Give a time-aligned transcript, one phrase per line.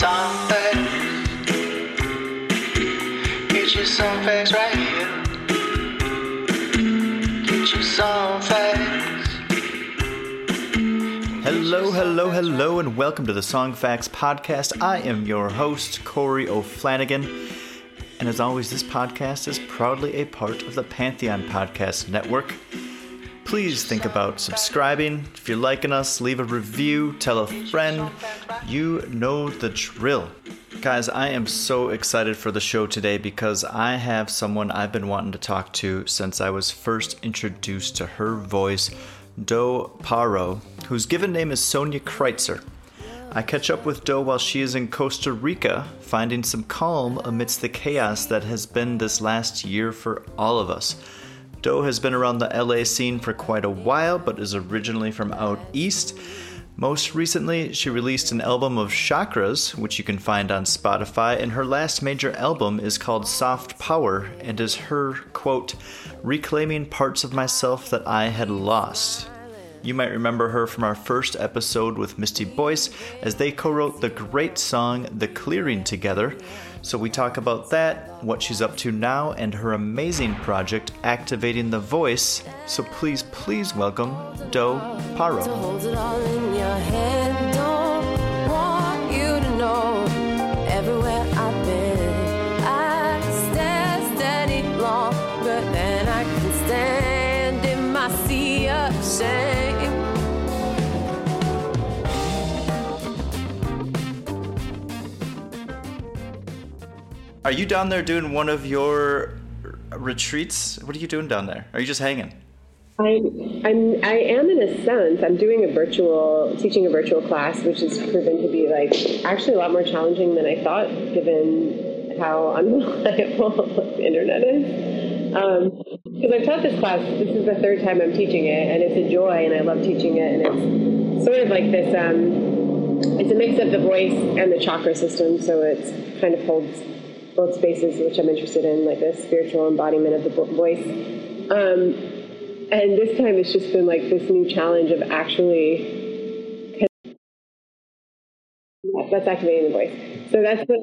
[0.00, 1.28] Song facts.
[3.52, 5.24] Get your song facts right here.
[7.44, 9.34] Get your song facts.
[11.44, 14.80] Hello, hello, hello, and welcome to the Songfacts Podcast.
[14.80, 17.52] I am your host, Corey O'Flanagan.
[18.20, 22.54] And as always, this podcast is proudly a part of the Pantheon Podcast Network.
[23.50, 25.24] Please think about subscribing.
[25.34, 28.08] If you're liking us, leave a review, tell a friend.
[28.64, 30.30] You know the drill.
[30.80, 35.08] Guys, I am so excited for the show today because I have someone I've been
[35.08, 38.88] wanting to talk to since I was first introduced to her voice,
[39.44, 42.62] Doe Paoro, whose given name is Sonia Kreitzer.
[43.32, 47.62] I catch up with Doe while she is in Costa Rica, finding some calm amidst
[47.62, 50.94] the chaos that has been this last year for all of us.
[51.62, 55.32] Doe has been around the LA scene for quite a while, but is originally from
[55.32, 56.18] out east.
[56.76, 61.52] Most recently, she released an album of chakras, which you can find on Spotify, and
[61.52, 65.74] her last major album is called Soft Power and is her, quote,
[66.22, 69.28] reclaiming parts of myself that I had lost.
[69.82, 72.90] You might remember her from our first episode with Misty Boyce
[73.22, 76.36] as they co wrote the great song The Clearing together.
[76.82, 81.70] So we talk about that, what she's up to now, and her amazing project, Activating
[81.70, 82.42] the Voice.
[82.66, 84.10] So please, please welcome
[84.50, 84.78] Doe
[85.16, 85.46] Paoro.
[107.50, 109.32] Are you down there doing one of your
[109.90, 110.78] retreats?
[110.84, 111.66] What are you doing down there?
[111.72, 112.32] Are you just hanging?
[113.00, 113.20] I,
[113.64, 115.20] I'm, I am in a sense.
[115.24, 118.92] I'm doing a virtual, teaching a virtual class, which has proven to be like
[119.24, 123.50] actually a lot more challenging than I thought, given how unreliable
[123.96, 125.32] the internet is.
[126.04, 129.08] Because I've taught this class, this is the third time I'm teaching it, and it's
[129.08, 131.92] a joy, and I love teaching it, and it's sort of like this.
[131.98, 136.44] Um, it's a mix of the voice and the chakra system, so it's kind of
[136.44, 136.80] holds
[137.34, 140.84] both spaces, which I'm interested in, like the spiritual embodiment of the voice.
[141.50, 141.94] Um,
[142.72, 146.00] and this time it's just been like this new challenge of actually
[149.10, 150.30] that's activating the voice.
[150.30, 150.78] So that's what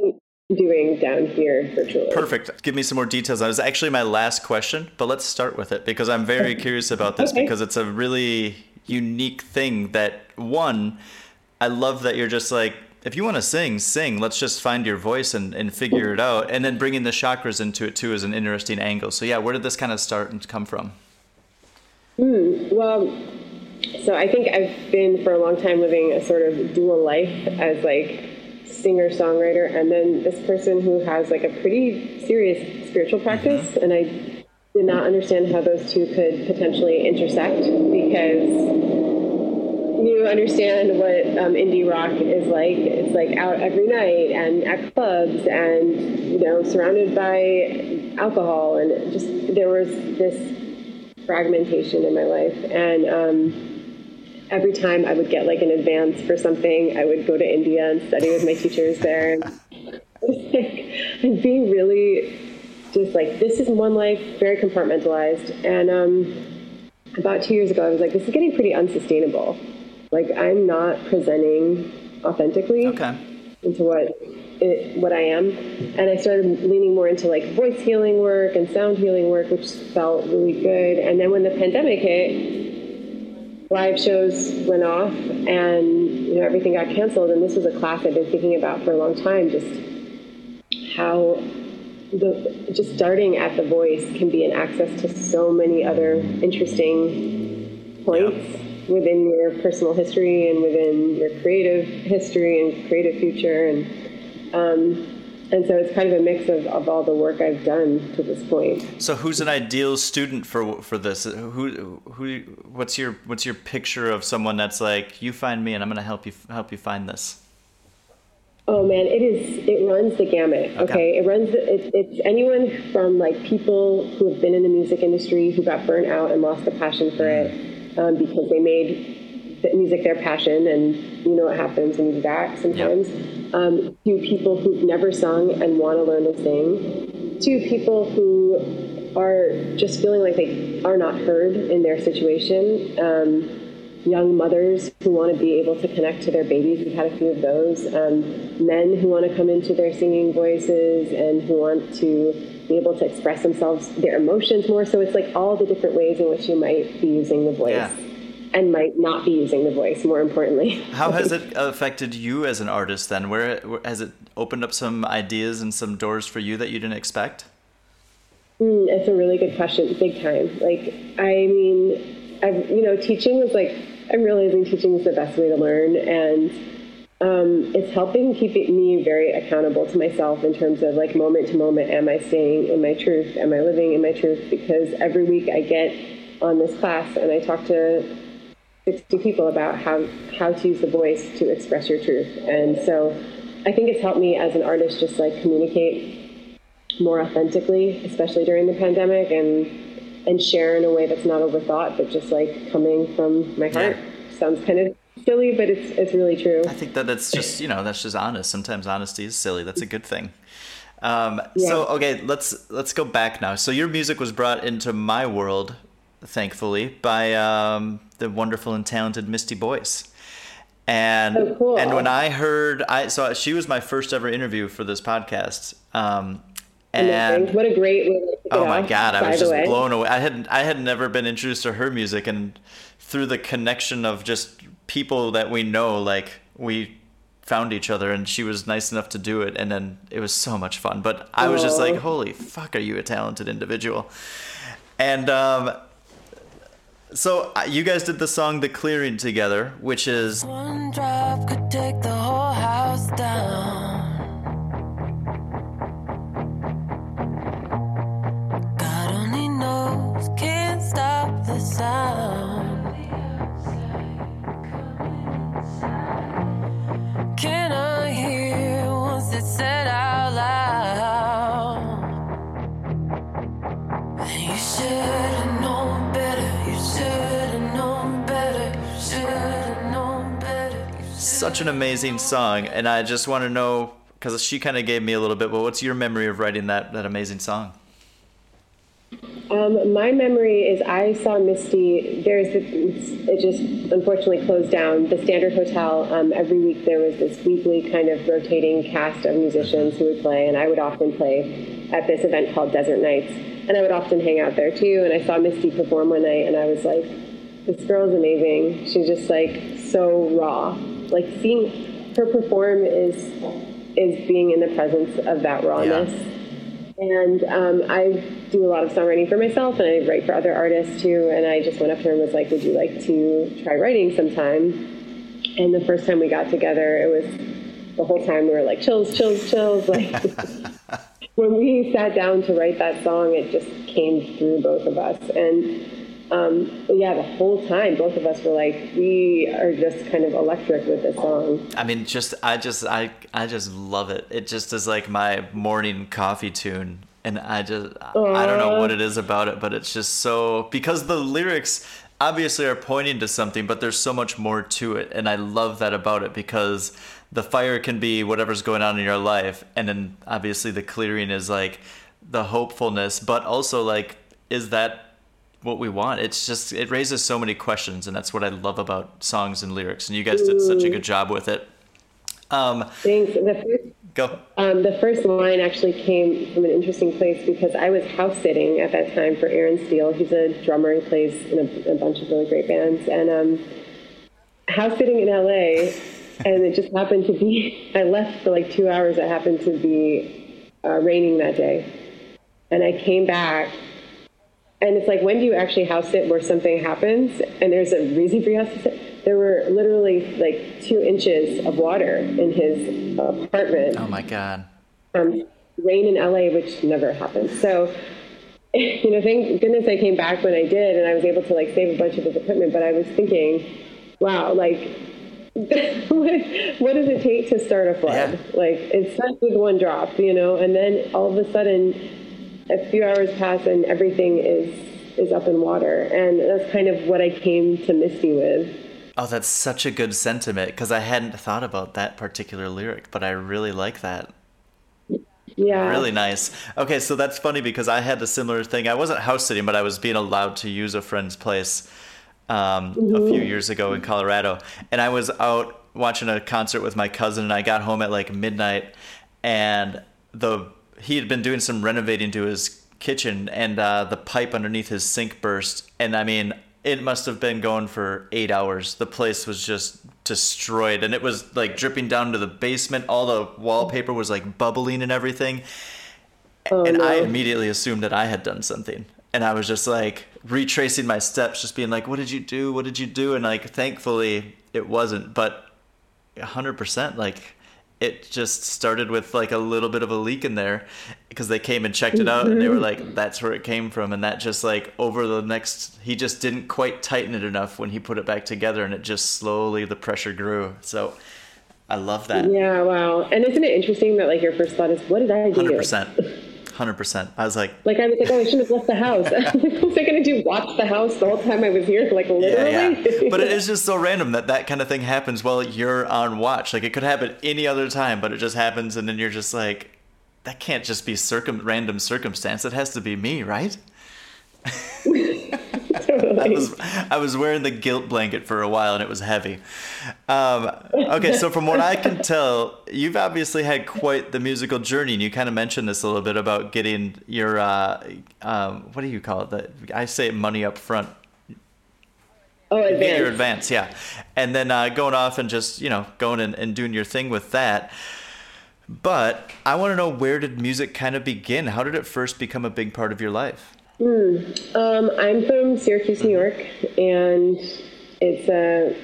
[0.49, 2.09] I'm doing down here virtually.
[2.13, 2.61] Perfect.
[2.63, 3.39] Give me some more details.
[3.39, 6.91] That was actually my last question, but let's start with it because I'm very curious
[6.91, 7.43] about this Okay.
[7.43, 10.97] because it's a really unique thing that one,
[11.59, 12.75] I love that you're just like,
[13.07, 14.19] if you want to sing, sing.
[14.19, 16.51] Let's just find your voice and, and figure it out.
[16.51, 19.11] And then bringing the chakras into it too is an interesting angle.
[19.11, 20.91] So yeah, where did this kind of start and come from?
[22.17, 23.07] Hmm, well,
[24.03, 27.47] so I think I've been for a long time living a sort of dual life
[27.47, 28.29] as like
[28.65, 33.27] singer songwriter and then this person who has like a pretty serious spiritual mm-hmm.
[33.29, 34.03] practice and I
[34.73, 39.16] did not understand how those two could potentially intersect because
[40.05, 42.77] you understand what um, indie rock is like.
[42.77, 49.11] It's like out every night and at clubs and you know surrounded by alcohol and
[49.11, 50.57] just there was this
[51.25, 53.77] fragmentation in my life and um,
[54.49, 57.91] every time I would get like an advance for something, I would go to India
[57.91, 59.39] and study with my teachers there.
[60.19, 62.57] And like, being really
[62.91, 65.63] just like this is one life, very compartmentalized.
[65.63, 69.57] And um, about two years ago, I was like, this is getting pretty unsustainable.
[70.11, 71.91] Like I'm not presenting
[72.23, 73.17] authentically Okay.
[73.61, 74.07] into what
[74.59, 78.69] it, what I am, and I started leaning more into like voice healing work and
[78.71, 80.97] sound healing work, which felt really good.
[80.99, 86.87] And then when the pandemic hit, live shows went off, and you know everything got
[86.95, 87.29] canceled.
[87.29, 89.67] And this was a class I've been thinking about for a long time, just
[90.95, 91.35] how
[92.11, 98.01] the just starting at the voice can be an access to so many other interesting
[98.05, 103.85] points within your personal history and within your creative history and creative future and
[104.53, 105.17] um,
[105.51, 108.23] and so it's kind of a mix of, of all the work I've done to
[108.23, 109.01] this point.
[109.01, 111.23] So who's an ideal student for for this?
[111.23, 112.39] Who who
[112.69, 115.97] what's your what's your picture of someone that's like you find me and I'm going
[115.97, 117.41] to help you help you find this?
[118.69, 119.65] Oh man, it is.
[119.65, 120.71] It runs the gamut.
[120.71, 121.17] Okay, Okay.
[121.19, 121.51] it runs.
[121.51, 125.63] The, it, it's anyone from like people who have been in the music industry who
[125.63, 130.03] got burnt out and lost the passion for it um, because they made the music
[130.03, 130.95] their passion, and
[131.25, 133.07] you know what happens when you do that sometimes.
[133.53, 137.39] Um, to people who've never sung and want to learn to sing.
[137.39, 142.99] To people who are just feeling like they are not heard in their situation.
[142.99, 143.66] Um,
[144.05, 146.85] young mothers who want to be able to connect to their babies.
[146.85, 147.85] We've had a few of those.
[147.93, 152.33] Um, men who want to come into their singing voices and who want to
[152.67, 154.85] be able to express themselves, their emotions more.
[154.85, 157.71] So it's like all the different ways in which you might be using the voice.
[157.71, 157.95] Yeah.
[158.53, 160.69] And might not be using the voice, more importantly.
[160.91, 163.29] How has it affected you as an artist then?
[163.29, 166.79] Where, where has it opened up some ideas and some doors for you that you
[166.79, 167.43] didn't expect?
[168.59, 170.47] Mm, it's a really good question, big time.
[170.59, 173.71] Like, I mean, I've, you know, teaching was like,
[174.11, 176.51] I'm realizing teaching is the best way to learn, and
[177.19, 181.57] um, it's helping keep me very accountable to myself in terms of like moment to
[181.57, 183.35] moment, am I staying in my truth?
[183.37, 184.51] Am I living in my truth?
[184.51, 185.95] Because every week I get
[186.43, 188.17] on this class and I talk to
[188.85, 190.07] 60 people about how,
[190.37, 192.37] how to use the voice to express your truth.
[192.47, 193.09] And so
[193.65, 196.59] I think it's helped me as an artist just like communicate
[196.99, 199.86] more authentically, especially during the pandemic, and
[200.27, 203.97] and share in a way that's not overthought, but just like coming from my heart.
[203.97, 204.37] Yeah.
[204.37, 204.95] Sounds kind of
[205.25, 206.61] silly, but it's it's really true.
[206.67, 208.49] I think that it's just you know that's just honest.
[208.49, 209.63] Sometimes honesty is silly.
[209.63, 210.31] That's a good thing.
[211.01, 213.55] Um, So okay, let's let's go back now.
[213.55, 215.75] So your music was brought into my world,
[216.21, 220.09] thankfully, by um, the wonderful and talented Misty Boyce.
[220.89, 221.77] And Oh, cool.
[221.79, 225.73] and when I heard, I so she was my first ever interview for this podcast.
[225.93, 226.43] Um.
[226.97, 229.65] And what a great way to kick Oh my god, I was just way.
[229.65, 230.07] blown away.
[230.07, 232.59] I had I had never been introduced to her music, and
[232.99, 236.97] through the connection of just people that we know, like we
[237.41, 240.33] found each other, and she was nice enough to do it, and then it was
[240.33, 241.01] so much fun.
[241.01, 244.09] But I was just like, holy fuck, are you a talented individual?
[244.99, 245.71] And um,
[247.13, 251.71] so uh, you guys did the song "The Clearing" together, which is One drop could
[251.71, 253.56] take the whole house down.
[281.19, 285.03] Such an amazing song, and I just want to know because she kind of gave
[285.03, 285.51] me a little bit.
[285.51, 287.73] But what's your memory of writing that that amazing song?
[289.49, 292.21] Um, my memory is I saw Misty.
[292.23, 293.61] There's the, it just
[293.93, 295.07] unfortunately closed down.
[295.07, 296.13] The Standard Hotel.
[296.13, 300.21] Um, every week there was this weekly kind of rotating cast of musicians who would
[300.21, 303.91] play, and I would often play at this event called Desert Nights, and I would
[303.91, 305.03] often hang out there too.
[305.05, 307.05] And I saw Misty perform one night, and I was like,
[307.65, 308.85] "This girl is amazing.
[308.85, 310.71] She's just like so raw.
[311.09, 313.15] Like seeing her perform is
[313.95, 316.36] is being in the presence of that rawness."
[316.97, 320.53] And um, I do a lot of songwriting for myself, and I write for other
[320.53, 321.29] artists too.
[321.31, 323.75] And I just went up to her and was like, "Would you like to try
[323.75, 324.73] writing sometime?"
[325.57, 328.81] And the first time we got together, it was the whole time we were like,
[328.81, 330.25] "Chills, chills, chills!" Like
[331.35, 335.21] when we sat down to write that song, it just came through both of us.
[335.29, 335.85] And
[336.31, 340.33] um, yeah, the whole time, both of us were like, we are just kind of
[340.33, 341.71] electric with this song.
[341.77, 344.27] I mean, just I just I I just love it.
[344.29, 348.91] It just is like my morning coffee tune, and I just I don't know what
[348.91, 351.87] it is about it, but it's just so because the lyrics
[352.19, 355.79] obviously are pointing to something, but there's so much more to it, and I love
[355.79, 356.97] that about it because
[357.31, 361.29] the fire can be whatever's going on in your life, and then obviously the clearing
[361.29, 361.79] is like
[362.29, 364.17] the hopefulness, but also like
[364.49, 365.06] is that
[365.61, 366.21] what we want.
[366.21, 369.73] It's just it raises so many questions, and that's what I love about songs and
[369.73, 370.07] lyrics.
[370.07, 371.67] And you guys did such a good job with it.
[372.49, 373.33] Um, Thanks.
[373.33, 374.39] The first go.
[374.57, 378.81] Um, the first line actually came from an interesting place because I was house sitting
[378.81, 380.11] at that time for Aaron Steele.
[380.11, 380.93] He's a drummer.
[380.93, 383.07] He plays in a, a bunch of really great bands.
[383.07, 383.65] And um,
[384.67, 385.91] house sitting in LA,
[386.45, 389.17] and it just happened to be, I left for like two hours.
[389.17, 391.93] It happened to be uh, raining that day.
[392.71, 393.71] And I came back.
[394.79, 398.15] And it's like, when do you actually house sit where something happens and there's a
[398.15, 399.25] reason for you to sit?
[399.25, 404.65] There were literally like two inches of water in his apartment Oh my god.
[405.15, 405.43] um,
[405.83, 407.59] rain in LA, which never happens.
[407.59, 407.93] So,
[408.73, 411.53] you know, thank goodness I came back when I did, and I was able to
[411.53, 412.71] like save a bunch of his equipment.
[412.71, 413.65] But I was thinking,
[414.19, 414.79] wow, like,
[415.53, 416.31] what,
[416.79, 418.33] what does it take to start a flood?
[418.33, 418.57] Yeah.
[418.59, 421.93] Like, it's starts with one drop, you know, and then all of a sudden,
[422.69, 427.07] a few hours pass and everything is is up in water, and that's kind of
[427.07, 428.75] what I came to Misty with.
[429.17, 433.23] Oh, that's such a good sentiment because I hadn't thought about that particular lyric, but
[433.23, 434.31] I really like that.
[435.55, 436.51] Yeah, Really nice.
[436.77, 438.87] Okay, so that's funny because I had a similar thing.
[438.87, 441.91] I wasn't house sitting, but I was being allowed to use a friend's place
[442.47, 444.59] um, a few years ago in Colorado,
[444.91, 448.11] and I was out watching a concert with my cousin, and I got home at
[448.11, 448.93] like midnight,
[449.41, 454.53] and the he had been doing some renovating to his kitchen, and uh, the pipe
[454.53, 456.53] underneath his sink burst, and I mean.
[456.83, 458.95] It must have been going for eight hours.
[458.95, 463.03] The place was just destroyed, and it was like dripping down to the basement.
[463.09, 465.63] All the wallpaper was like bubbling and everything
[466.71, 467.07] Oh, and no.
[467.07, 469.05] I immediately assumed that I had done something.
[469.33, 472.73] And I was just like retracing my steps, just being like, what did you do?
[472.73, 473.35] What did you do?
[473.35, 475.33] And like, thankfully, it wasn't.
[475.33, 475.65] But
[476.37, 477.55] 100%, like,
[477.99, 480.85] it just started with like a little bit of a leak in there
[481.29, 483.89] because they came and checked it out and they were like, that's where it came
[483.89, 484.13] from.
[484.13, 487.89] And that just like over the next, he just didn't quite tighten it enough when
[487.89, 490.75] he put it back together and it just slowly, the pressure grew.
[490.81, 491.13] So
[491.89, 492.51] I love that.
[492.51, 493.23] Yeah, wow.
[493.23, 495.61] And isn't it interesting that like your first thought is, what did I do?
[495.61, 495.77] Hundred
[496.77, 497.29] percent, hundred percent.
[497.37, 499.25] I was like, Like I was like, oh, I shouldn't have left the house.
[499.63, 500.43] what was I gonna do?
[500.45, 502.09] Watch the house the whole time I was here?
[502.11, 502.71] Like yeah, literally.
[503.23, 503.29] yeah.
[503.29, 506.37] But it is just so random that that kind of thing happens while you're on
[506.37, 506.73] watch.
[506.73, 509.53] Like it could happen any other time, but it just happens, and then you're just
[509.53, 509.91] like,
[510.43, 512.63] that can't just be circum random circumstance.
[512.65, 513.77] It has to be me, right?
[514.67, 519.59] I was I was wearing the guilt blanket for a while and it was heavy.
[520.27, 525.13] Um, okay, so from what I can tell, you've obviously had quite the musical journey,
[525.13, 528.07] and you kind of mentioned this a little bit about getting your uh,
[528.41, 529.49] um, what do you call it?
[529.49, 531.09] The, I say money up front.
[532.71, 533.93] oh, Get your advance, yeah,
[534.35, 537.29] and then uh, going off and just you know going and, and doing your thing
[537.29, 537.91] with that.
[538.89, 541.67] But I want to know where did music kind of begin?
[541.67, 543.76] How did it first become a big part of your life?
[543.99, 546.57] Um, I'm from Syracuse, New York,
[546.97, 547.57] and
[548.21, 548.95] it's uh,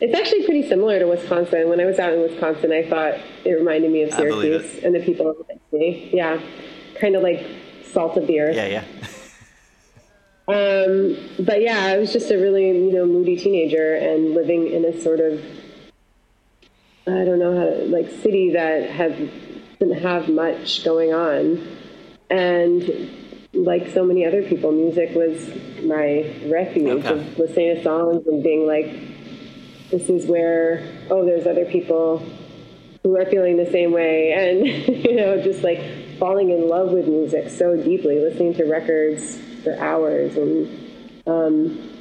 [0.00, 1.70] it's actually pretty similar to Wisconsin.
[1.70, 4.60] When I was out in Wisconsin, I thought it reminded me of I believe it.
[4.60, 6.10] Syracuse and the people of the city.
[6.12, 6.40] Yeah,
[7.00, 7.46] kind of like
[7.90, 8.56] salt of the earth.
[8.56, 8.84] Yeah, yeah.
[10.48, 14.84] Um, but yeah, I was just a really, you know, moody teenager and living in
[14.84, 15.42] a sort of,
[17.08, 19.28] I don't know how to, like city that had,
[19.80, 21.66] didn't have much going on.
[22.30, 23.25] And
[23.56, 25.48] like so many other people, music was
[25.82, 27.08] my refuge Okay.
[27.08, 28.86] of listening to songs and being like,
[29.90, 32.22] this is where, oh, there's other people
[33.02, 34.32] who are feeling the same way.
[34.32, 34.66] And,
[35.04, 35.80] you know, just like
[36.18, 40.36] falling in love with music so deeply, listening to records for hours.
[40.36, 40.90] And
[41.26, 41.92] um,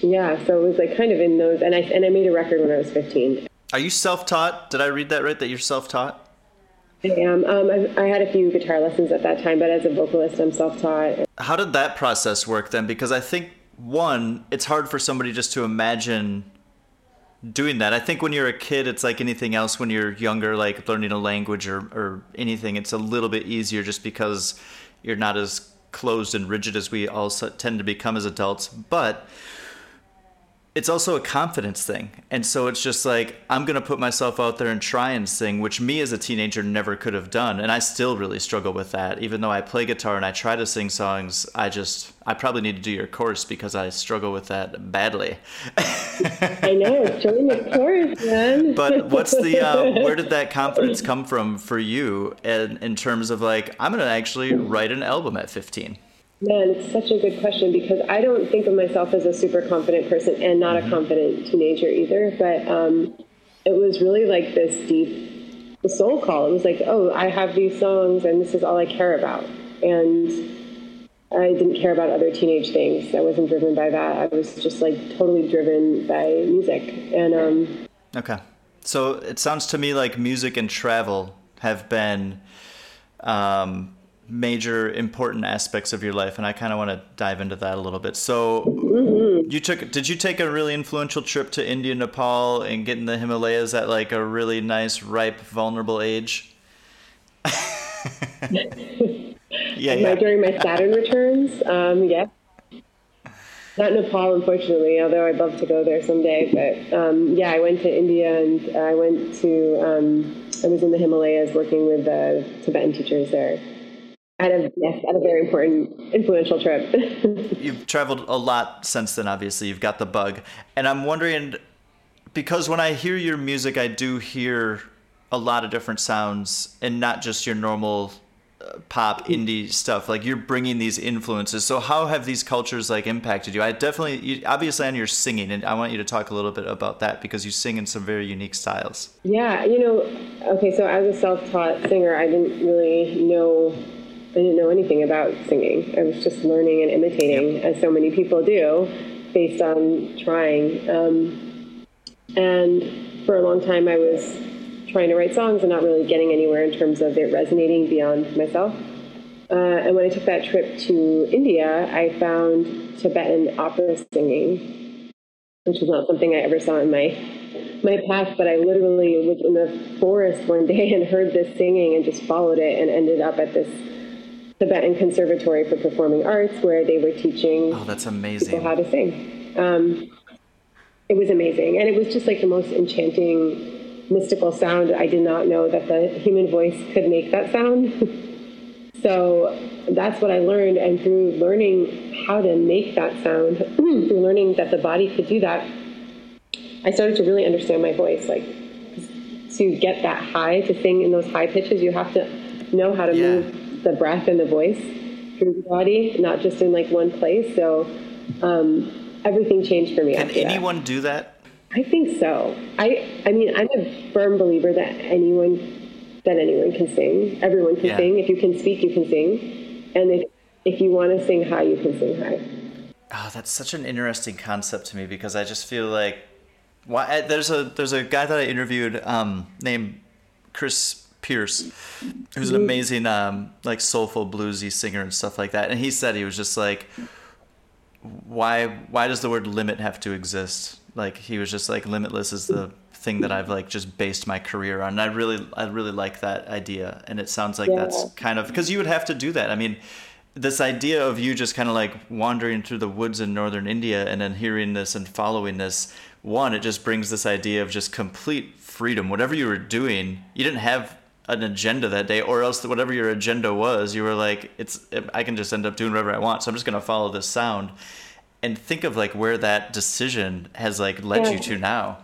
[0.00, 1.62] yeah, so it was like kind of in those.
[1.62, 3.46] And I, and I made a record when I was 15.
[3.72, 4.70] Are you self-taught?
[4.70, 5.38] Did I read that right?
[5.38, 6.23] That you're self-taught?
[7.04, 7.44] I am.
[7.44, 10.40] Um, I, I had a few guitar lessons at that time, but as a vocalist,
[10.40, 11.26] I'm self taught.
[11.38, 12.86] How did that process work then?
[12.86, 16.50] Because I think one, it's hard for somebody just to imagine
[17.52, 17.92] doing that.
[17.92, 19.78] I think when you're a kid, it's like anything else.
[19.78, 23.82] When you're younger, like learning a language or, or anything, it's a little bit easier
[23.82, 24.58] just because
[25.02, 28.68] you're not as closed and rigid as we all tend to become as adults.
[28.68, 29.28] But
[30.74, 32.10] it's also a confidence thing.
[32.32, 35.28] And so it's just like, I'm going to put myself out there and try and
[35.28, 37.60] sing, which me as a teenager never could have done.
[37.60, 39.22] And I still really struggle with that.
[39.22, 42.62] Even though I play guitar and I try to sing songs, I just, I probably
[42.62, 45.38] need to do your course because I struggle with that badly.
[45.78, 47.06] I know.
[47.20, 48.74] Join the chorus, man.
[48.84, 53.30] But what's the, uh, where did that confidence come from for you in, in terms
[53.30, 55.98] of like, I'm going to actually write an album at 15?
[56.46, 59.62] Man, it's such a good question because I don't think of myself as a super
[59.62, 62.36] confident person and not a confident teenager either.
[62.38, 63.16] But um,
[63.64, 66.48] it was really like this deep soul call.
[66.48, 69.44] It was like, oh, I have these songs and this is all I care about.
[69.82, 70.28] And
[71.32, 73.14] I didn't care about other teenage things.
[73.14, 74.16] I wasn't driven by that.
[74.16, 76.82] I was just like totally driven by music.
[77.14, 78.38] And um, Okay.
[78.82, 82.42] So it sounds to me like music and travel have been
[83.20, 83.93] um,
[84.28, 87.78] major important aspects of your life, and I kind of want to dive into that
[87.78, 88.16] a little bit.
[88.16, 92.98] So you took did you take a really influential trip to India, Nepal, and get
[92.98, 96.54] in the Himalayas at like a really nice, ripe, vulnerable age?
[98.50, 99.34] yeah,
[99.76, 100.14] yeah.
[100.14, 102.26] during my Saturn returns, um, yeah.
[103.76, 106.50] Not Nepal, unfortunately, although I'd love to go there someday.
[106.52, 110.92] But um, yeah, I went to India and I went to, um, I was in
[110.92, 113.58] the Himalayas working with uh, Tibetan teachers there.
[114.40, 116.92] At a, yes, at a very important, influential trip.
[117.58, 119.68] You've traveled a lot since then, obviously.
[119.68, 120.40] You've got the bug.
[120.74, 121.54] And I'm wondering,
[122.32, 124.82] because when I hear your music, I do hear
[125.30, 128.12] a lot of different sounds and not just your normal
[128.60, 130.08] uh, pop indie stuff.
[130.08, 131.64] Like you're bringing these influences.
[131.64, 133.62] So how have these cultures like impacted you?
[133.62, 136.52] I definitely, you, obviously on your singing, and I want you to talk a little
[136.52, 139.16] bit about that because you sing in some very unique styles.
[139.22, 140.00] Yeah, you know,
[140.56, 143.76] okay, so as a self-taught singer, I didn't really know,
[144.34, 145.96] I didn't know anything about singing.
[145.96, 148.88] I was just learning and imitating, as so many people do.
[149.32, 150.90] based on trying.
[150.90, 151.86] Um,
[152.36, 154.22] and for a long time, I was
[154.88, 158.36] trying to write songs and not really getting anywhere in terms of it resonating beyond
[158.36, 158.74] myself.
[159.50, 165.12] Uh, and when I took that trip to India, I found Tibetan opera singing,
[165.62, 167.16] which was not something I ever saw in my
[167.84, 168.36] my path.
[168.36, 172.24] But I literally was in the forest one day and heard this singing and just
[172.24, 173.93] followed it and ended up at this
[174.60, 178.60] Tibetan Conservatory for Performing Arts where they were teaching Oh, that's people amazing.
[178.62, 179.52] how to sing.
[179.58, 180.10] Um,
[181.08, 184.92] it was amazing, and it was just like the most enchanting, mystical sound.
[184.92, 187.92] I did not know that the human voice could make that sound.
[189.02, 189.58] so
[189.90, 194.70] that's what I learned, and through learning how to make that sound, through learning that
[194.70, 195.66] the body could do that,
[196.84, 198.26] I started to really understand my voice.
[198.28, 198.44] Like
[199.56, 203.06] to get that high, to sing in those high pitches, you have to know how
[203.06, 203.40] to Yeah.
[203.40, 204.80] move the breath and the voice
[205.38, 207.54] through the body, not just in like one place.
[207.54, 207.84] So
[208.42, 210.14] um, everything changed for me.
[210.14, 210.50] Can after that.
[210.50, 211.40] anyone do that?
[211.72, 212.56] I think so.
[212.78, 215.80] I I mean, I'm a firm believer that anyone
[216.24, 217.42] that anyone can sing.
[217.42, 217.96] Everyone can Yeah.
[217.98, 218.18] sing.
[218.18, 219.92] If you can speak, you can sing.
[219.94, 220.22] And if
[220.64, 222.40] if you want to sing high, you can sing high.
[223.12, 226.18] Oh, that's such an interesting concept to me because I just feel like
[226.86, 230.00] why there's a there's a guy that I interviewed um, named
[230.52, 231.72] Chris Pierce,
[232.34, 236.14] who's an amazing um, like soulful bluesy singer and stuff like that, and he said
[236.14, 236.86] he was just like,
[238.02, 240.80] why why does the word limit have to exist?
[240.94, 244.38] Like he was just like limitless is the thing that I've like just based my
[244.38, 244.88] career on.
[244.90, 248.48] And I really I really like that idea, and it sounds like that's kind of
[248.48, 249.50] because you would have to do that.
[249.50, 249.78] I mean,
[250.34, 254.06] this idea of you just kind of like wandering through the woods in northern India
[254.06, 255.90] and then hearing this and following this.
[256.20, 259.08] One, it just brings this idea of just complete freedom.
[259.08, 263.08] Whatever you were doing, you didn't have an agenda that day, or else whatever your
[263.08, 264.80] agenda was, you were like, "It's
[265.12, 267.26] I can just end up doing whatever I want." So I'm just gonna follow this
[267.26, 267.70] sound,
[268.42, 271.98] and think of like where that decision has like led you to now.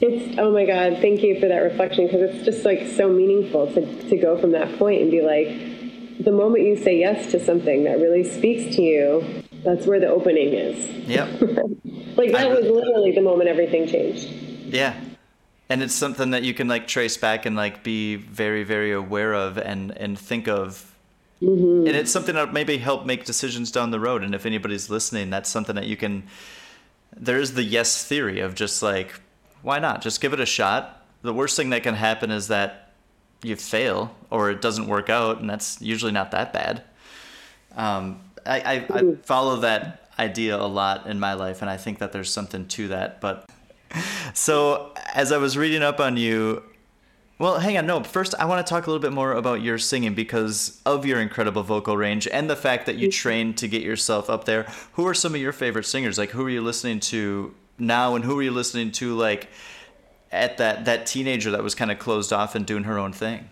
[0.00, 3.72] It's oh my god, thank you for that reflection because it's just like so meaningful
[3.74, 7.44] to to go from that point and be like, the moment you say yes to
[7.44, 11.08] something that really speaks to you, that's where the opening is.
[11.08, 11.28] Yep.
[12.16, 14.28] Like I that was literally the moment everything changed.
[14.72, 14.94] Yeah.
[15.68, 19.32] And it's something that you can like trace back and like be very, very aware
[19.34, 20.94] of and and think of.
[21.86, 24.22] And it's something that maybe help make decisions down the road.
[24.22, 26.24] And if anybody's listening, that's something that you can.
[27.16, 29.20] There is the yes theory of just like,
[29.62, 30.02] why not?
[30.02, 31.04] Just give it a shot.
[31.22, 32.92] The worst thing that can happen is that
[33.42, 36.82] you fail or it doesn't work out, and that's usually not that bad.
[37.76, 41.98] Um, I, I, I follow that idea a lot in my life, and I think
[41.98, 43.20] that there's something to that.
[43.20, 43.48] But
[44.34, 46.62] so as I was reading up on you,
[47.38, 47.86] well, hang on.
[47.86, 51.04] No, first I want to talk a little bit more about your singing because of
[51.04, 54.66] your incredible vocal range and the fact that you trained to get yourself up there.
[54.92, 56.16] Who are some of your favorite singers?
[56.16, 59.48] Like, who are you listening to now, and who are you listening to like
[60.30, 63.48] at that that teenager that was kind of closed off and doing her own thing?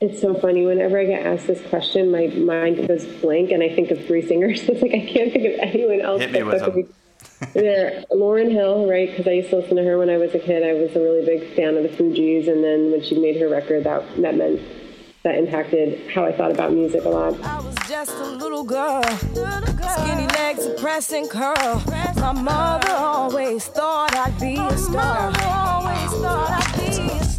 [0.00, 0.64] It's so funny.
[0.64, 4.26] Whenever I get asked this question, my mind goes blank, and I think of three
[4.26, 4.62] singers.
[4.68, 6.22] It's like I can't think of anyone else.
[6.22, 6.88] Hit me with them.
[7.40, 9.08] Would be- Lauryn Hill, right?
[9.08, 10.62] Because I used to listen to her when I was a kid.
[10.62, 13.48] I was a really big fan of the Fugees, and then when she made her
[13.48, 14.60] record, that that meant
[15.22, 17.38] that impacted how I thought about music a lot.
[17.42, 21.82] I was just a little girl, skinny legs, a pressing curl.
[22.16, 25.32] My mother always thought I'd be a star.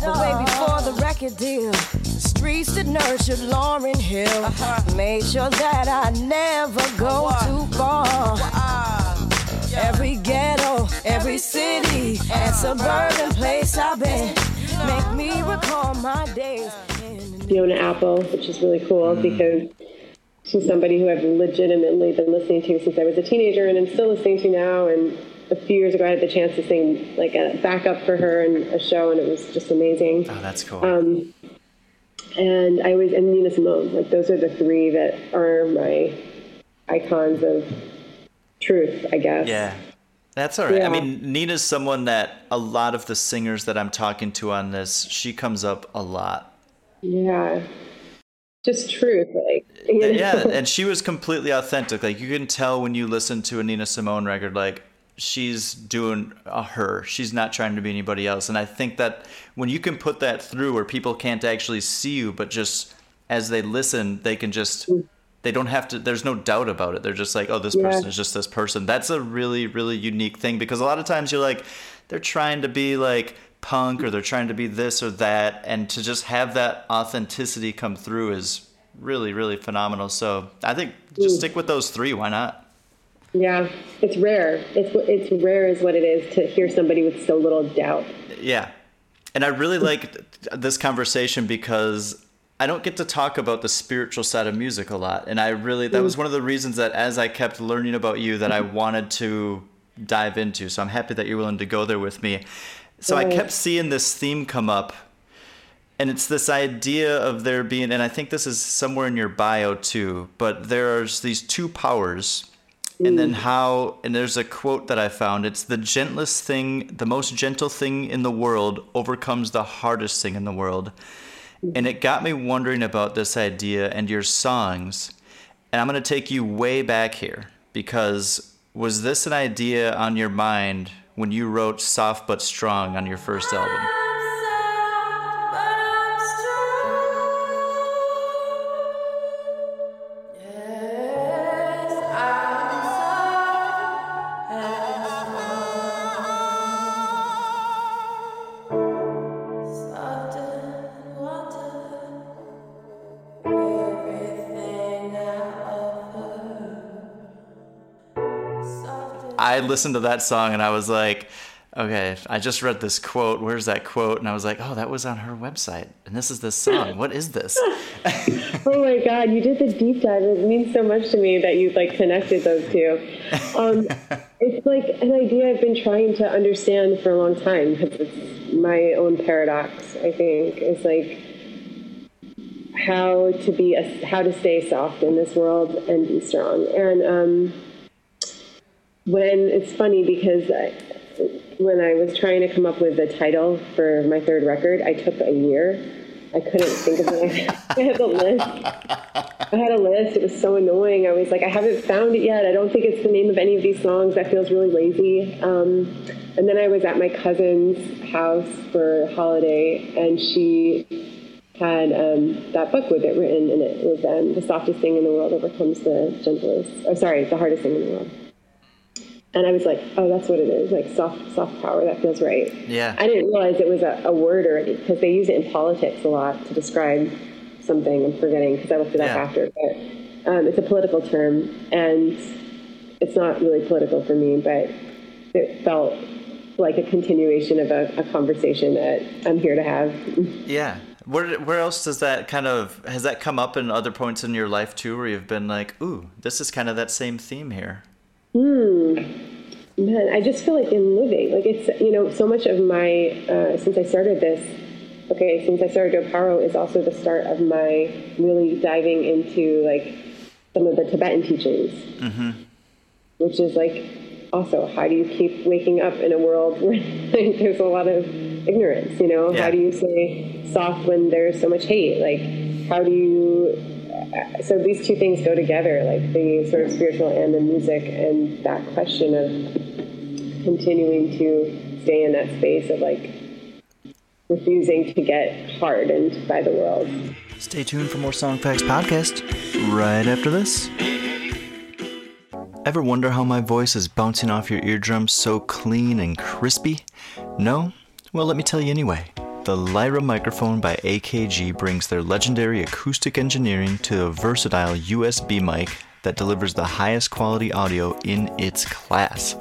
[0.04, 5.88] But way before the record deal, the streets that nurtured Lauryn Hill made sure that
[5.88, 9.01] I never go too far.
[9.74, 14.36] Every ghetto, every city, and suburban place I've been
[14.86, 16.72] make me recall my days.
[17.48, 19.70] Fiona Apple, which is really cool because
[20.44, 23.88] she's somebody who I've legitimately been listening to since I was a teenager and I'm
[23.88, 24.88] still listening to now.
[24.88, 25.18] And
[25.52, 28.44] a few years ago, I had the chance to sing like a backup for her
[28.44, 30.30] in a show, and it was just amazing.
[30.30, 30.84] Oh, that's cool.
[30.84, 31.34] Um,
[32.38, 33.94] and I was and Nina Simone.
[33.94, 36.14] Like those are the three that are my
[36.88, 37.66] icons of
[38.62, 39.48] truth, I guess.
[39.48, 39.74] Yeah.
[40.34, 40.78] That's all right.
[40.78, 40.88] Yeah.
[40.88, 44.72] I mean, Nina's someone that a lot of the singers that I'm talking to on
[44.72, 46.58] this, she comes up a lot.
[47.02, 47.62] Yeah.
[48.64, 50.08] Just truth, like know?
[50.08, 52.04] Yeah, and she was completely authentic.
[52.04, 54.84] Like you can tell when you listen to a Nina Simone record, like
[55.18, 57.04] she's doing a her.
[57.04, 58.50] She's not trying to be anybody else.
[58.50, 62.12] And I think that when you can put that through where people can't actually see
[62.12, 62.94] you, but just
[63.30, 65.08] as they listen, they can just mm.
[65.44, 67.04] They don't have to there's no doubt about it.
[67.04, 67.84] They're just like, oh, this Yeah.
[67.84, 68.86] person is just this person.
[68.86, 71.64] That's a really, really unique thing because a lot of times you're like,
[72.08, 75.90] they're trying to be like punk or they're trying to be this or that and
[75.92, 78.68] to just have that authenticity come through is
[79.00, 81.38] really really phenomenal so i think just mm.
[81.38, 82.66] stick with those three why not
[83.34, 83.70] Yeah,
[84.02, 84.56] it's rare.
[84.76, 88.04] It's it's rare is what it is to hear somebody with so little doubt.
[88.42, 88.72] Yeah.
[89.34, 90.18] And I really like
[90.52, 92.26] this conversation because
[92.62, 95.24] I don't get to talk about the spiritual side of music a lot.
[95.28, 96.20] And I really, that was mm.
[96.20, 98.76] one of the reasons that as I kept learning about you, that I mm-hmm.
[98.76, 99.64] wanted to
[100.06, 100.70] dive into.
[100.70, 102.46] So I'm happy that you're willing to go there with me.
[103.00, 104.94] So I kept seeing this theme come up.
[105.98, 109.30] And it's this idea of there being, and I think this is somewhere in your
[109.30, 112.46] bio too, but there's these two powers
[113.04, 113.38] and then mm.
[113.38, 117.68] how and there's a quote that i found it's the gentlest thing the most gentle
[117.68, 120.92] thing in the world overcomes the hardest thing in the world
[121.76, 125.14] and it got me wondering about this idea and your songs.
[125.72, 130.18] And i'm going to take you way back here because was this an idea on
[130.18, 134.01] your mind when you wrote soft but strong on your first album
[159.68, 161.30] listened to that song and I was like,
[161.76, 163.42] okay, I just read this quote.
[163.42, 164.20] Where's that quote?
[164.20, 165.88] And I was like, oh, that was on her website.
[166.06, 166.98] And this is this song.
[166.98, 167.58] What is this?
[168.64, 170.22] Oh my God, you did the deep dive.
[170.22, 173.00] It means so much to me that you like connected those two.
[173.58, 173.88] Um,
[174.40, 178.54] it's like an idea I've been trying to understand for a long time because it's
[178.54, 179.96] my own paradox.
[179.98, 181.20] I think It's like
[182.86, 186.68] how to be a, how to stay soft in this world and be strong.
[186.68, 187.54] And um,
[189.06, 190.74] when it's funny because I,
[191.58, 194.94] when I was trying to come up with the title for my third record, I
[194.94, 195.98] took a year.
[196.34, 197.50] I couldn't think of it.
[197.78, 198.46] I had the list.
[198.46, 200.16] I had a list.
[200.16, 201.06] It was so annoying.
[201.06, 202.46] I was like, I haven't found it yet.
[202.46, 204.16] I don't think it's the name of any of these songs.
[204.16, 205.42] That feels really lazy.
[205.42, 205.88] Um,
[206.38, 210.88] and then I was at my cousin's house for a holiday, and she
[211.60, 213.84] had um, that book with it written and it.
[213.84, 216.72] It was um, the softest thing in the world overcomes the gentlest.
[216.88, 218.21] Oh, sorry, the hardest thing in the world.
[219.34, 221.86] And I was like, oh, that's what it is, like soft, soft power.
[221.86, 222.54] That feels right.
[222.68, 222.96] Yeah.
[223.00, 226.04] I didn't realize it was a, a word or because they use it in politics
[226.04, 227.12] a lot to describe
[227.62, 228.06] something.
[228.06, 229.24] I'm forgetting because I looked it up Yeah.
[229.24, 232.18] after, but um, it's a political term, and
[233.00, 234.70] it's not really political for me, but
[235.34, 235.94] it felt
[236.58, 239.94] like a continuation of a, a conversation that I'm here to have.
[240.46, 240.80] Yeah.
[241.06, 244.36] Where where else does that kind of has that come up in other points in
[244.36, 247.50] your life too, where you've been like, ooh, this is kind of that same theme
[247.50, 247.82] here.
[248.34, 253.10] Man, I just feel like in living, like it's you know so much of my
[253.30, 254.40] uh, since I started this.
[255.12, 259.62] Okay, since I started Doe Paoro is also the start of my really diving into
[259.66, 259.94] like
[260.54, 261.74] some of the Tibetan teachings,
[263.18, 263.86] which is like
[264.32, 267.88] also how do you keep waking up in a world where like, there's a lot
[267.88, 268.06] of
[268.48, 269.00] ignorance?
[269.02, 269.44] You know, Yeah.
[269.44, 272.00] how do you stay soft when there's so much hate?
[272.02, 273.58] Like, how do you
[274.44, 278.44] so these two things go together, like the sort of spiritual and the music, and
[278.44, 283.12] that question of continuing to stay in that space of like
[284.30, 286.88] refusing to get hardened by the world.
[287.38, 289.24] Stay tuned for more Songfacts podcast
[289.74, 290.70] right after this.
[292.66, 296.80] Ever wonder how my voice is bouncing off your eardrums so clean and crispy?
[297.40, 297.74] No?
[298.14, 299.06] Well, let me tell you anyway.
[299.44, 305.84] The Lyra microphone by AKG brings their legendary acoustic engineering to a versatile USB mic
[306.04, 309.36] that delivers the highest quality audio in its class.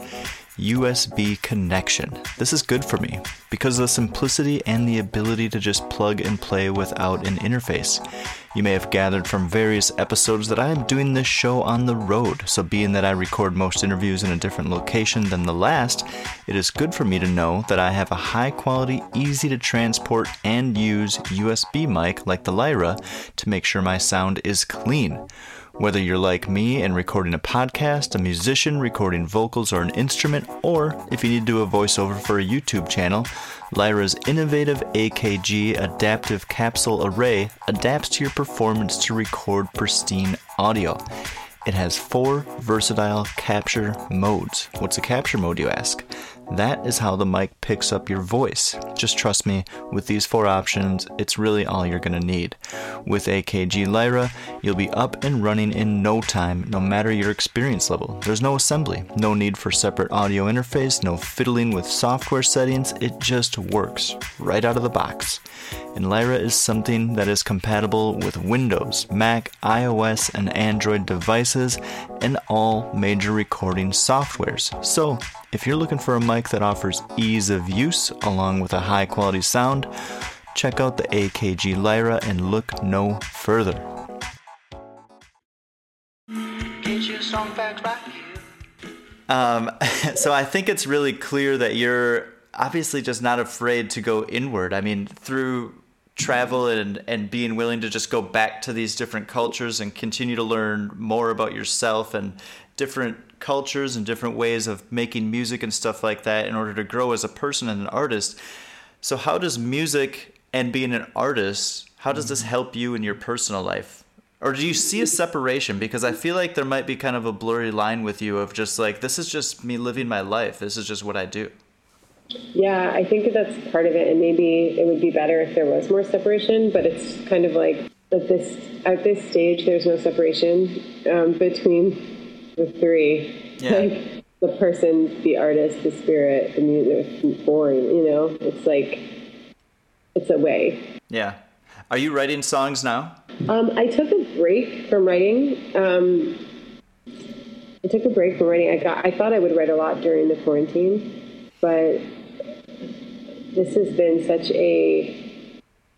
[0.60, 2.16] USB connection.
[2.38, 3.20] This is good for me
[3.50, 8.00] because of the simplicity and the ability to just plug and play without an interface.
[8.54, 11.94] You may have gathered from various episodes that I am doing this show on the
[11.94, 16.04] road, so being that I record most interviews in a different location than the last,
[16.48, 19.58] it is good for me to know that I have a high quality, easy to
[19.58, 22.96] transport and use USB mic like the Lyra
[23.36, 25.28] to make sure my sound is clean.
[25.80, 30.46] Whether you're like me and recording a podcast, a musician recording vocals or an instrument,
[30.62, 33.24] or if you need to do a voiceover for a YouTube channel,
[33.74, 41.02] Lyra's innovative AKG adaptive capsule array adapts to your performance to record pristine audio.
[41.66, 44.68] It has four versatile capture modes.
[44.80, 46.04] What's a capture mode, you ask?
[46.52, 48.76] That is how the mic picks up your voice.
[48.96, 52.56] Just trust me, with these four options, it's really all you're to need.
[53.06, 57.88] With AKG Lyra, you'll be up and running in no time, no matter your experience
[57.88, 58.20] level.
[58.24, 63.18] There's no assembly, no need for separate audio interface, no fiddling with software settings, it
[63.20, 65.40] just works right out of the box.
[65.94, 71.78] And Lyra is something that is compatible with Windows, Mac, iOS, and Android devices,
[72.20, 74.84] and all major recording softwares.
[74.84, 75.18] So,
[75.52, 79.06] if you're looking for a mic that offers ease of use along with a high
[79.06, 79.86] quality sound,
[80.54, 83.74] check out the AKG Lyra and look no further.
[86.82, 87.98] Get your song facts right.
[89.28, 89.70] Um,
[90.14, 94.72] so I think it's really clear that you're obviously just not afraid to go inward.
[94.72, 95.74] I mean, through
[96.14, 100.36] travel and, and being willing to just go back to these different cultures and continue
[100.36, 102.34] to learn more about yourself and
[102.76, 106.84] different cultures and different ways of making music and stuff like that in order to
[106.84, 108.38] grow as a person and an artist.
[109.00, 113.14] So how does music and being an artist, how does this help you in your
[113.14, 114.04] personal life?
[114.40, 115.78] Or do you see a separation?
[115.78, 118.54] Because I feel like there might be kind of a blurry line with you of
[118.54, 120.58] just like, this is just me living my life.
[120.58, 121.50] This is just what I do.
[122.30, 125.54] Yeah, I think that that's part of it, and maybe it would be better if
[125.54, 126.70] there was more separation.
[126.70, 132.19] But it's kind of like at this at this stage, there's no separation um, between
[132.60, 133.56] the three.
[133.58, 133.70] Yeah.
[134.40, 137.84] Like the person, the artist, the spirit, the music, boring.
[137.84, 138.98] You know, it's like
[140.14, 140.98] it's a way.
[141.10, 141.34] Yeah.
[141.90, 143.16] Are you writing songs now?
[143.48, 145.76] Um, I took a break from writing.
[145.76, 146.38] Um,
[147.84, 148.70] I took a break from writing.
[148.70, 149.04] I got.
[149.04, 152.00] I thought I would write a lot during the quarantine, but
[153.54, 155.26] this has been such a.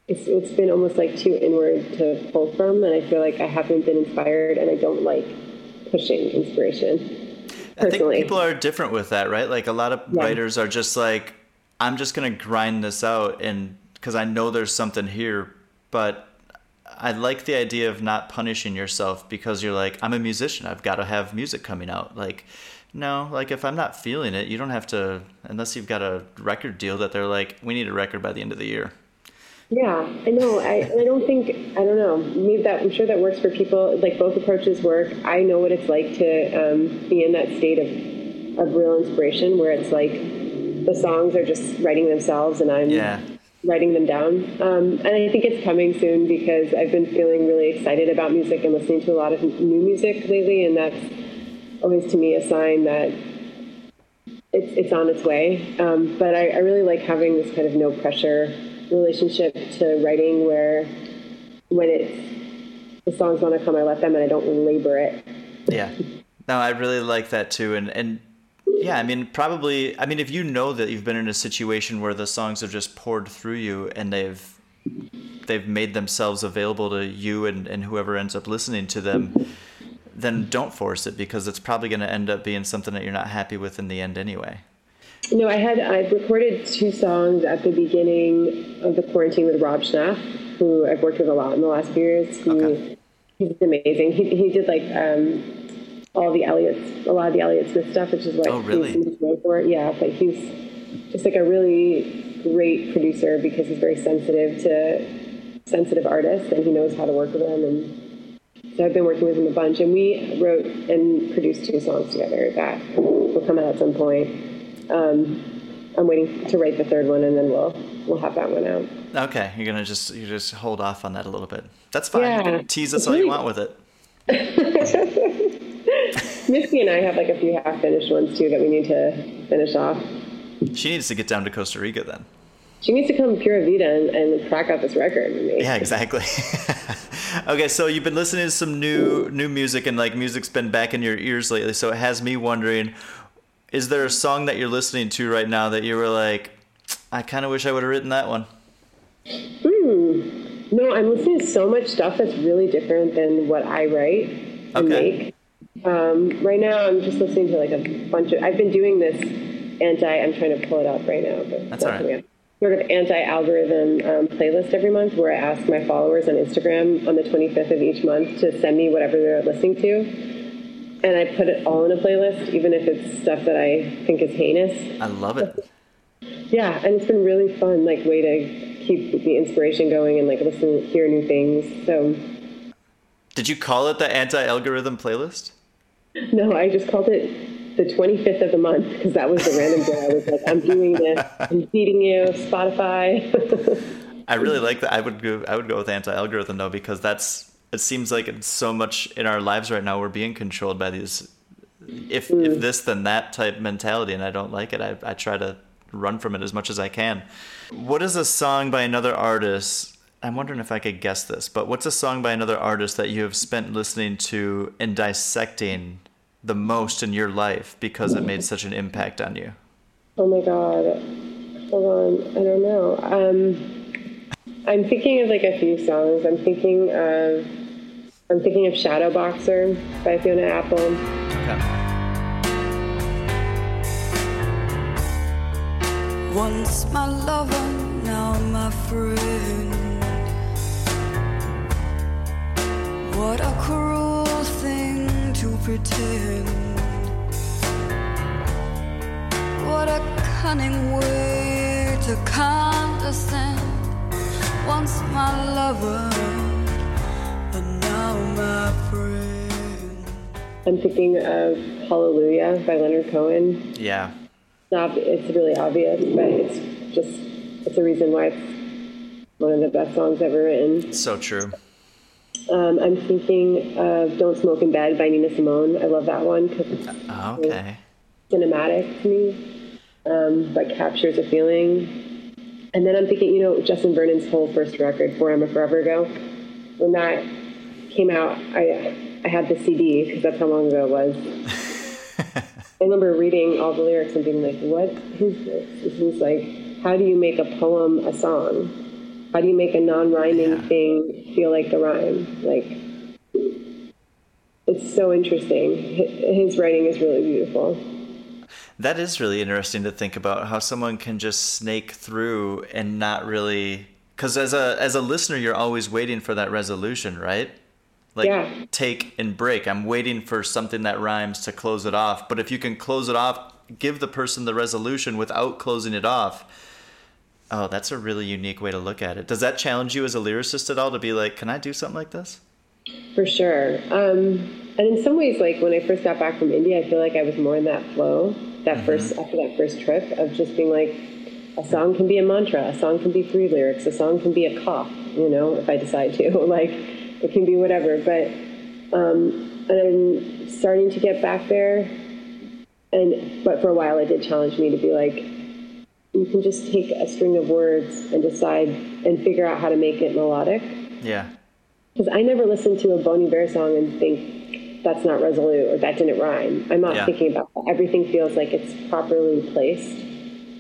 [0.09, 3.46] It's, it's been almost like too inward to pull from, and I feel like I
[3.46, 5.27] haven't been inspired, and I don't like
[5.92, 7.48] pushing inspiration.
[7.78, 9.48] I think people are different with that, right?
[9.48, 10.24] Like a lot of Yeah.
[10.24, 11.35] writers are just like,
[11.78, 15.55] I'm just gonna grind this out, and because I know there's something here,
[15.92, 16.28] but
[16.98, 20.83] I like the idea of not punishing yourself because you're like, I'm a musician, I've
[20.83, 22.16] got to have music coming out.
[22.16, 22.44] Like,
[22.92, 26.22] no, like if I'm not feeling it, you don't have to, unless you've got a
[26.38, 28.92] record deal that they're like, we need a record by the end of the year.
[29.75, 30.59] Yeah, I know.
[30.59, 32.19] I, I don't think I don't know.
[32.19, 33.97] Maybe that I'm sure that works for people.
[33.97, 35.15] Like both approaches work.
[35.25, 39.57] I know what it's like to um, be in that state of of real inspiration,
[39.57, 43.19] where it's like the songs are just writing themselves, and I'm Yeah.
[43.65, 44.45] writing them down.
[44.61, 48.65] Um, and I think it's coming soon because I've been feeling really excited about music
[48.65, 51.03] and listening to a lot of new music lately, and that's
[51.83, 53.09] always to me a sign that
[54.53, 55.79] it's it's on its way.
[55.79, 58.53] Um, but I, I really like having this kind of no pressure
[58.92, 60.85] relationship to writing, where
[61.68, 65.24] when it's the songs want to come, I let them, and I don't labor it.
[65.66, 65.90] Yeah.
[66.48, 67.74] No, I really like that too.
[67.74, 68.20] And, and
[68.66, 72.00] yeah, I mean, probably, I mean, if you know that you've been in a situation
[72.00, 74.61] where the songs have just poured through you and they've,
[75.46, 79.46] they've made themselves available to you and, and whoever ends up listening to them,
[80.14, 83.12] then don't force it because it's probably going to end up being something that you're
[83.12, 84.61] not happy with in the end anyway.
[85.31, 89.83] No, I had I've recorded two songs at the beginning of the quarantine with Rob
[89.83, 90.19] Schnapf,
[90.59, 92.37] who I've worked with a lot in the last few years.
[92.39, 92.99] He, Okay.
[93.39, 94.13] He's amazing.
[94.13, 98.13] He, he did like um, all the Elliott, a lot of the Elliott Smith stuff,
[98.13, 98.93] which is what Oh, really?
[98.93, 99.61] he's for.
[99.61, 106.07] Yeah, but he's just like a really great producer because he's very sensitive to sensitive
[106.07, 107.65] artists and he knows how to work with them.
[107.65, 108.39] And
[108.77, 112.13] so I've been working with him a bunch, and we wrote and produced two songs
[112.13, 114.29] together that will come out at some point.
[114.90, 115.62] Um,
[115.97, 117.73] I'm waiting to write the third one, and then we'll
[118.07, 119.29] we'll have that one out.
[119.29, 119.53] Okay.
[119.57, 121.64] You're to just, you just hold off on that a little bit.
[121.90, 122.38] That's fine.
[122.38, 123.79] You can tease us all you want with it.
[126.49, 129.47] Misty and I have like a few half finished ones too that we need to
[129.49, 130.03] finish off.
[130.75, 132.25] She needs to get down to Costa Rica then.
[132.81, 135.33] She needs to come Pura Vida and, and crack out this record.
[135.35, 136.21] Yeah, exactly.
[137.47, 140.92] okay, so you've been listening to some new new music and like music's been back
[140.92, 141.73] in your ears lately.
[141.75, 142.95] So it has me wondering,
[143.73, 146.51] is there a song that you're listening to right now that you were like,
[147.11, 148.47] I kind of wish I would have written that one?
[150.73, 154.77] No, I'm listening to so much stuff that's really different than what I write and
[154.77, 154.89] Okay.
[155.19, 155.35] make.
[155.85, 158.43] Um, right now, I'm just listening to like a bunch of.
[158.43, 159.17] I've been doing this
[159.81, 160.07] anti.
[160.07, 162.25] I'm trying to pull it up right now, but That's all right.
[162.61, 167.17] Sort of anti-algorithm um, playlist every month, where I ask my followers on Instagram on
[167.17, 170.05] the 25th of each month to send me whatever they're listening to,
[171.03, 174.21] and I put it all in a playlist, even if it's stuff that I think
[174.23, 175.01] is heinous.
[175.01, 175.69] I love it.
[176.21, 180.41] Yeah, and it's been really fun, like way to keep the inspiration going and like
[180.41, 181.87] listen, hear new things.
[181.87, 182.15] So
[183.35, 185.53] Did you call it the anti-algorithm playlist?
[186.33, 189.83] no, I just called it the 25th of the month because that was the random
[189.85, 191.27] day I was like, I'm doing this.
[191.41, 193.33] I'm feeding you Spotify.
[194.29, 194.93] I really like that.
[194.93, 195.45] I would go.
[195.49, 197.52] I would go with anti-algorithm though because that's.
[197.73, 199.99] It seems like it's so much in our lives right now.
[200.01, 201.29] We're being controlled by these.
[201.89, 204.81] If if this then that type mentality, and I don't like it.
[204.81, 205.57] I I try to
[205.91, 207.23] run from it as much as I can.
[207.71, 209.97] What is a song by another artist?
[210.23, 213.11] I'm wondering if I could guess this, but what's a song by another artist that
[213.11, 215.99] you have spent listening to and dissecting
[216.45, 219.53] the most in your life because it made such an impact on you?
[220.19, 220.85] oh my god.
[221.71, 222.31] Hold on.
[222.37, 222.99] I don't know.
[222.99, 224.29] Um,
[224.67, 226.27] I'm thinking of like a few songs.
[226.27, 227.47] I'm thinking of
[228.33, 230.79] I'm thinking of Shadow Boxer by Fiona Apple.
[230.79, 231.59] Okay.
[236.35, 237.66] Once my lover,
[238.05, 240.03] now my friend.
[243.16, 244.25] What a cruel
[244.62, 246.49] thing to pretend.
[249.66, 250.01] What a
[250.40, 253.61] cunning way to condescend.
[254.66, 256.52] Once my lover,
[260.64, 261.57] I'm thinking of
[261.88, 263.75] Hallelujah by Leonard Cohen.
[263.77, 264.11] Yeah.
[264.71, 267.11] Not, it's really obvious, but it's just
[267.66, 270.92] it's a reason why it's one of the best songs ever written.
[270.95, 271.53] So true.
[272.51, 275.77] Um, I'm thinking of "Don't Smoke in Bed" by Nina Simone.
[275.77, 277.77] I love that one because it's Oh, okay.
[278.31, 282.33] cinematic to me, um, but captures a feeling.
[282.73, 286.05] And then I'm thinking, you know, Justin Vernon's whole first record, "For Emma, Forever Ago,"
[286.79, 287.23] when that
[287.94, 291.16] came out, I I had the CD because that's how long ago it was.
[292.81, 294.88] I remember reading all the lyrics and being like, "What
[295.20, 299.28] is this?" This is like, how do you make a poem a song?
[299.33, 300.68] How do you make a non-rhyming Yeah.
[300.68, 302.26] thing feel like the rhyme?
[302.42, 302.66] Like,
[304.66, 305.76] it's so interesting.
[305.76, 307.78] His writing is really beautiful.
[308.78, 313.24] That is really interesting to think about how someone can just snake through and not
[313.26, 317.50] really cuz as a as a listener you're always waiting for that resolution, right?
[318.14, 318.48] Like Yeah.
[318.70, 319.66] take and break.
[319.66, 322.29] I'm waiting for something that rhymes to close it off.
[322.29, 326.05] But if you can close it off, give the person the resolution without closing it
[326.05, 326.44] off.
[327.51, 329.27] Oh, that's a really unique way to look at it.
[329.27, 331.72] Does that challenge you as a lyricist at all to be like, "Can I do
[331.72, 332.40] something like this?"
[333.14, 333.77] For sure.
[333.90, 336.98] Um, and in some ways, like when I first got back from India, I feel
[336.98, 338.35] like I was more in that flow.
[338.64, 340.94] That first after that first trip of just being like,
[341.59, 344.33] a song can be a mantra, a song can be three lyrics, a song can
[344.33, 344.90] be a cough.
[345.14, 346.70] You know, if I decide to, like,
[347.23, 347.99] it can be whatever.
[347.99, 348.27] But
[348.97, 351.89] um, and I'm starting to get back there.
[352.93, 355.15] And but for a while, it did challenge me to be like,
[356.13, 359.77] you can just take a string of words and decide and figure out how to
[359.77, 360.63] make it melodic.
[361.03, 361.31] Yeah.
[361.95, 365.79] Because I never listen to a Bon Iver song and think that's not resolute or
[365.79, 366.67] that didn't rhyme.
[366.71, 367.07] I'm not Yeah.
[367.07, 367.65] thinking about that.
[367.69, 369.99] Everything feels like it's properly placed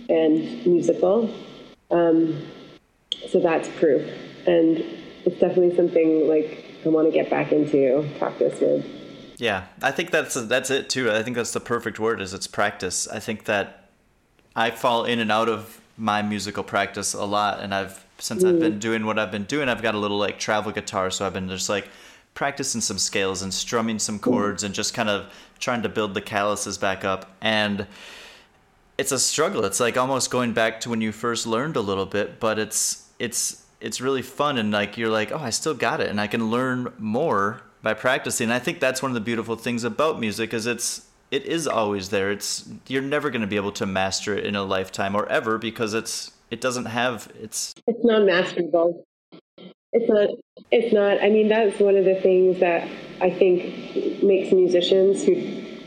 [0.08, 1.30] and musical.
[1.90, 2.42] Um,
[3.28, 4.02] so that's proof.
[4.46, 4.84] And
[5.24, 8.84] it's definitely something like I want to get back into practice with.
[9.36, 11.10] Yeah, I think that's that's it too.
[11.10, 13.08] I think that's the perfect word is it's practice.
[13.08, 13.88] I think that
[14.54, 18.60] I fall in and out of my musical practice a lot and I've since I've
[18.60, 18.80] been mm.
[18.80, 21.48] doing what I've been doing, I've got a little like travel guitar, so I've been
[21.48, 21.88] just like
[22.34, 24.22] practicing some scales and strumming some mm.
[24.22, 27.86] chords and just kind of trying to build the calluses back up and
[28.98, 29.64] it's a struggle.
[29.64, 33.08] It's like almost going back to when you first learned a little bit, but it's
[33.18, 36.26] it's it's really fun and like you're like, "Oh, I still got it." And I
[36.26, 38.44] can learn more by practicing.
[38.44, 41.66] And I think that's one of the beautiful things about music is it's it is
[41.66, 42.30] always there.
[42.30, 45.58] It's you're never going to be able to master it in a lifetime or ever
[45.58, 49.02] because it's it doesn't have it's It's not masterable.
[49.92, 50.28] It's not.
[50.70, 51.22] It's not.
[51.22, 52.88] I mean, that's one of the things that
[53.20, 55.34] I think makes musicians who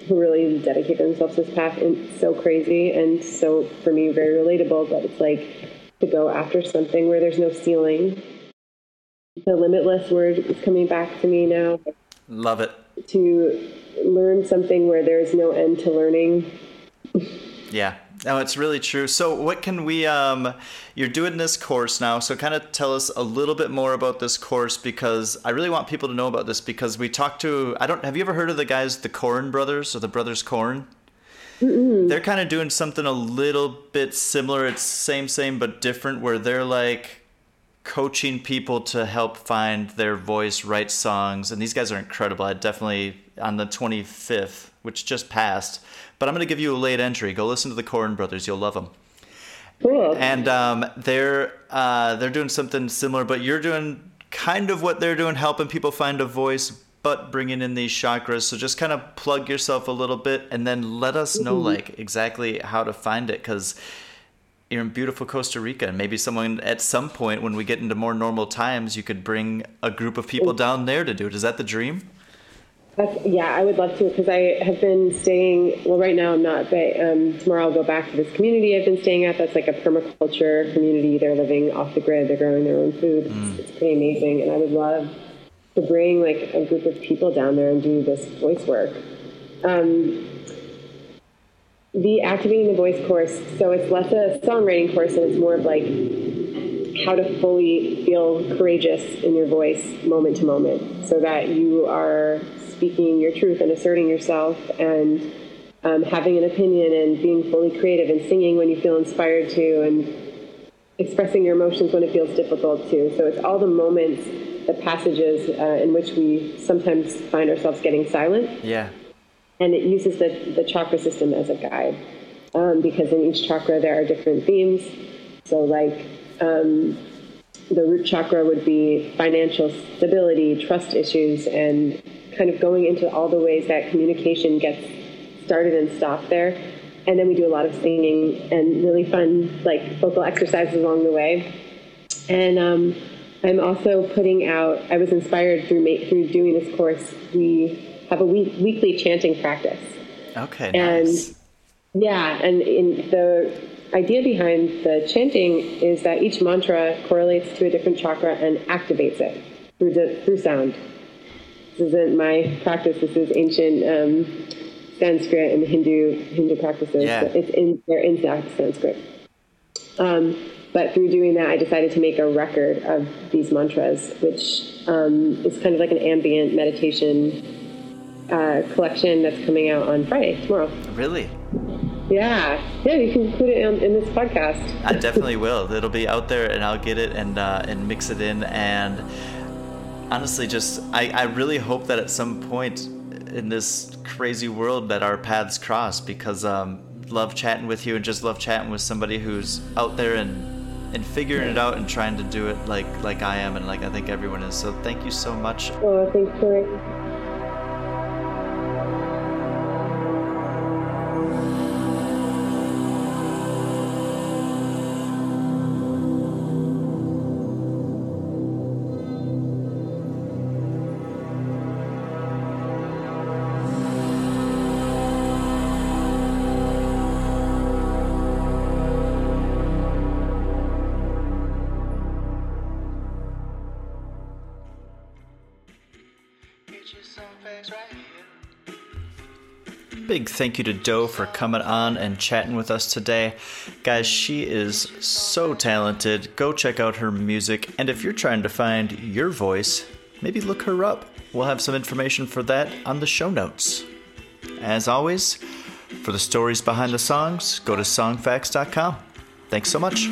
[0.08, 4.36] who really dedicate themselves to this path and so crazy and so for me very
[4.36, 4.89] relatable.
[4.89, 8.21] But it's like to go after something where there's no ceiling.
[9.45, 11.79] The limitless word is coming back to me now.
[12.29, 12.71] love it.
[13.08, 13.71] To
[14.03, 16.51] learn something where there's no end to learning.
[17.71, 17.95] Yeah.
[18.23, 19.08] No, it's really true.
[19.08, 20.53] So what can we um
[20.95, 24.19] you're doing this course now, so kind of tell us a little bit more about
[24.19, 27.75] this course because I really want people to know about this because we talked to
[27.79, 30.41] I don't have you ever heard of the guys the Corn brothers or the brothers
[30.41, 30.88] Corn?
[31.60, 34.68] They're kind of doing something a little bit similar.
[34.68, 37.22] It's same same but different where they're like
[37.84, 42.44] coaching people to help find their voice, write songs, and these guys are incredible.
[42.44, 45.82] I definitely on the 25th, which just passed,
[46.20, 47.32] but I'm going to give you a late entry.
[47.32, 48.48] Go listen to the Corn Brothers.
[48.48, 48.90] You'll love them.
[49.82, 50.15] Cool.
[50.17, 55.15] And um, they're uh, they're doing something similar, but you're doing kind of what they're
[55.15, 56.82] doing, helping people find a voice.
[57.06, 58.41] But bringing in these chakras.
[58.41, 61.65] So just kind of plug yourself a little bit and then let us know Mm-hmm.
[61.65, 63.75] like exactly how to find it because
[64.71, 67.93] you're in beautiful Costa Rica and maybe someone at some point when we get into
[67.93, 71.35] more normal times you could bring a group of people down there to do it.
[71.35, 72.10] Is that the dream?
[72.97, 75.83] That's, yeah, I would love to because I have been staying.
[75.85, 78.85] Well, right now I'm not, but um, tomorrow I'll go back to this community I've
[78.85, 79.37] been staying at.
[79.37, 81.19] That's like a permaculture community.
[81.19, 82.29] They're living off the grid.
[82.29, 83.27] They're growing their own food.
[83.27, 85.13] It's, it's pretty amazing, and I would love
[85.76, 88.96] to bring like a group of people down there and do this voice work.
[89.63, 90.30] Um,
[91.94, 93.34] the activating the voice course.
[93.58, 95.84] So it's less a songwriting course, and it's more of like
[97.06, 102.40] how to fully feel courageous in your voice moment to moment so that you are
[102.69, 105.34] speaking your truth and asserting yourself and
[105.84, 109.82] um, having an opinion and being fully creative and singing when you feel inspired to
[109.82, 110.26] and
[110.98, 113.15] expressing your emotions when it feels difficult to.
[113.17, 114.26] So it's all the moments,
[114.68, 118.90] the passages uh, in which we sometimes find ourselves getting silent Yeah.
[119.60, 121.96] and it uses the, the chakra system as a guide
[122.54, 124.82] um, because in each chakra there are different themes.
[125.46, 126.06] So, like
[126.42, 126.98] um,
[127.70, 132.02] the root chakra would be financial stability, trust issues, and
[132.38, 134.86] kind of going into all the ways that communication gets
[135.46, 136.58] started and stopped there.
[137.08, 141.04] And then we do a lot of singing and really fun, like vocal exercises along
[141.04, 141.54] the way.
[142.28, 142.96] And um,
[143.46, 144.79] I'm also putting out.
[144.91, 147.13] I was inspired through ma- through doing this course.
[147.33, 149.79] We have a week, weekly chanting practice.
[150.35, 150.71] Okay.
[150.73, 151.35] And- Nice.
[151.98, 153.58] Yeah, and in the
[153.93, 159.21] idea behind the chanting is that each mantra correlates to a different chakra and activates
[159.21, 159.41] it
[159.79, 160.73] through the, through sound.
[161.77, 162.98] This isn't my practice.
[163.00, 164.48] This is ancient um,
[165.00, 167.06] Sanskrit and Hindu Hindu practices.
[167.06, 167.21] Yeah.
[167.23, 168.98] It's in they're in Sanskrit.
[169.98, 170.35] Um,
[170.76, 175.46] but through doing that, I decided to make a record of these mantras, which um,
[175.46, 180.69] is kind of like an ambient meditation uh, collection that's coming out on Friday tomorrow.
[180.92, 181.30] Really?
[182.10, 184.84] Yeah, yeah, you can put it in, in this podcast.
[184.84, 185.71] I definitely will.
[185.71, 188.44] It'll be out there, and I'll get it and uh, and mix it in.
[188.44, 189.00] And
[190.12, 192.88] honestly, just I, I really hope that at some point
[193.32, 198.04] in this crazy world that our paths cross because um, love chatting with you and
[198.04, 200.54] just love chatting with somebody who's out there and
[200.94, 203.83] and figuring it out and trying to do it like like I am and like
[203.83, 204.56] I think everyone is.
[204.56, 205.71] So thank you so much.
[205.71, 207.04] Oh, thanks for it.
[240.16, 243.34] Big thank you to Doe for coming on and chatting with us today.
[243.84, 246.34] Guys, she is so talented.
[246.38, 247.76] Go check out her music.
[247.78, 249.86] And if you're trying to find your voice,
[250.22, 251.04] maybe look her up.
[251.34, 253.84] We'll have some information for that on the show notes.
[254.62, 255.34] As always,
[256.04, 258.96] for the stories behind the songs, go to songfacts.com.
[259.50, 260.08] Thanks so much.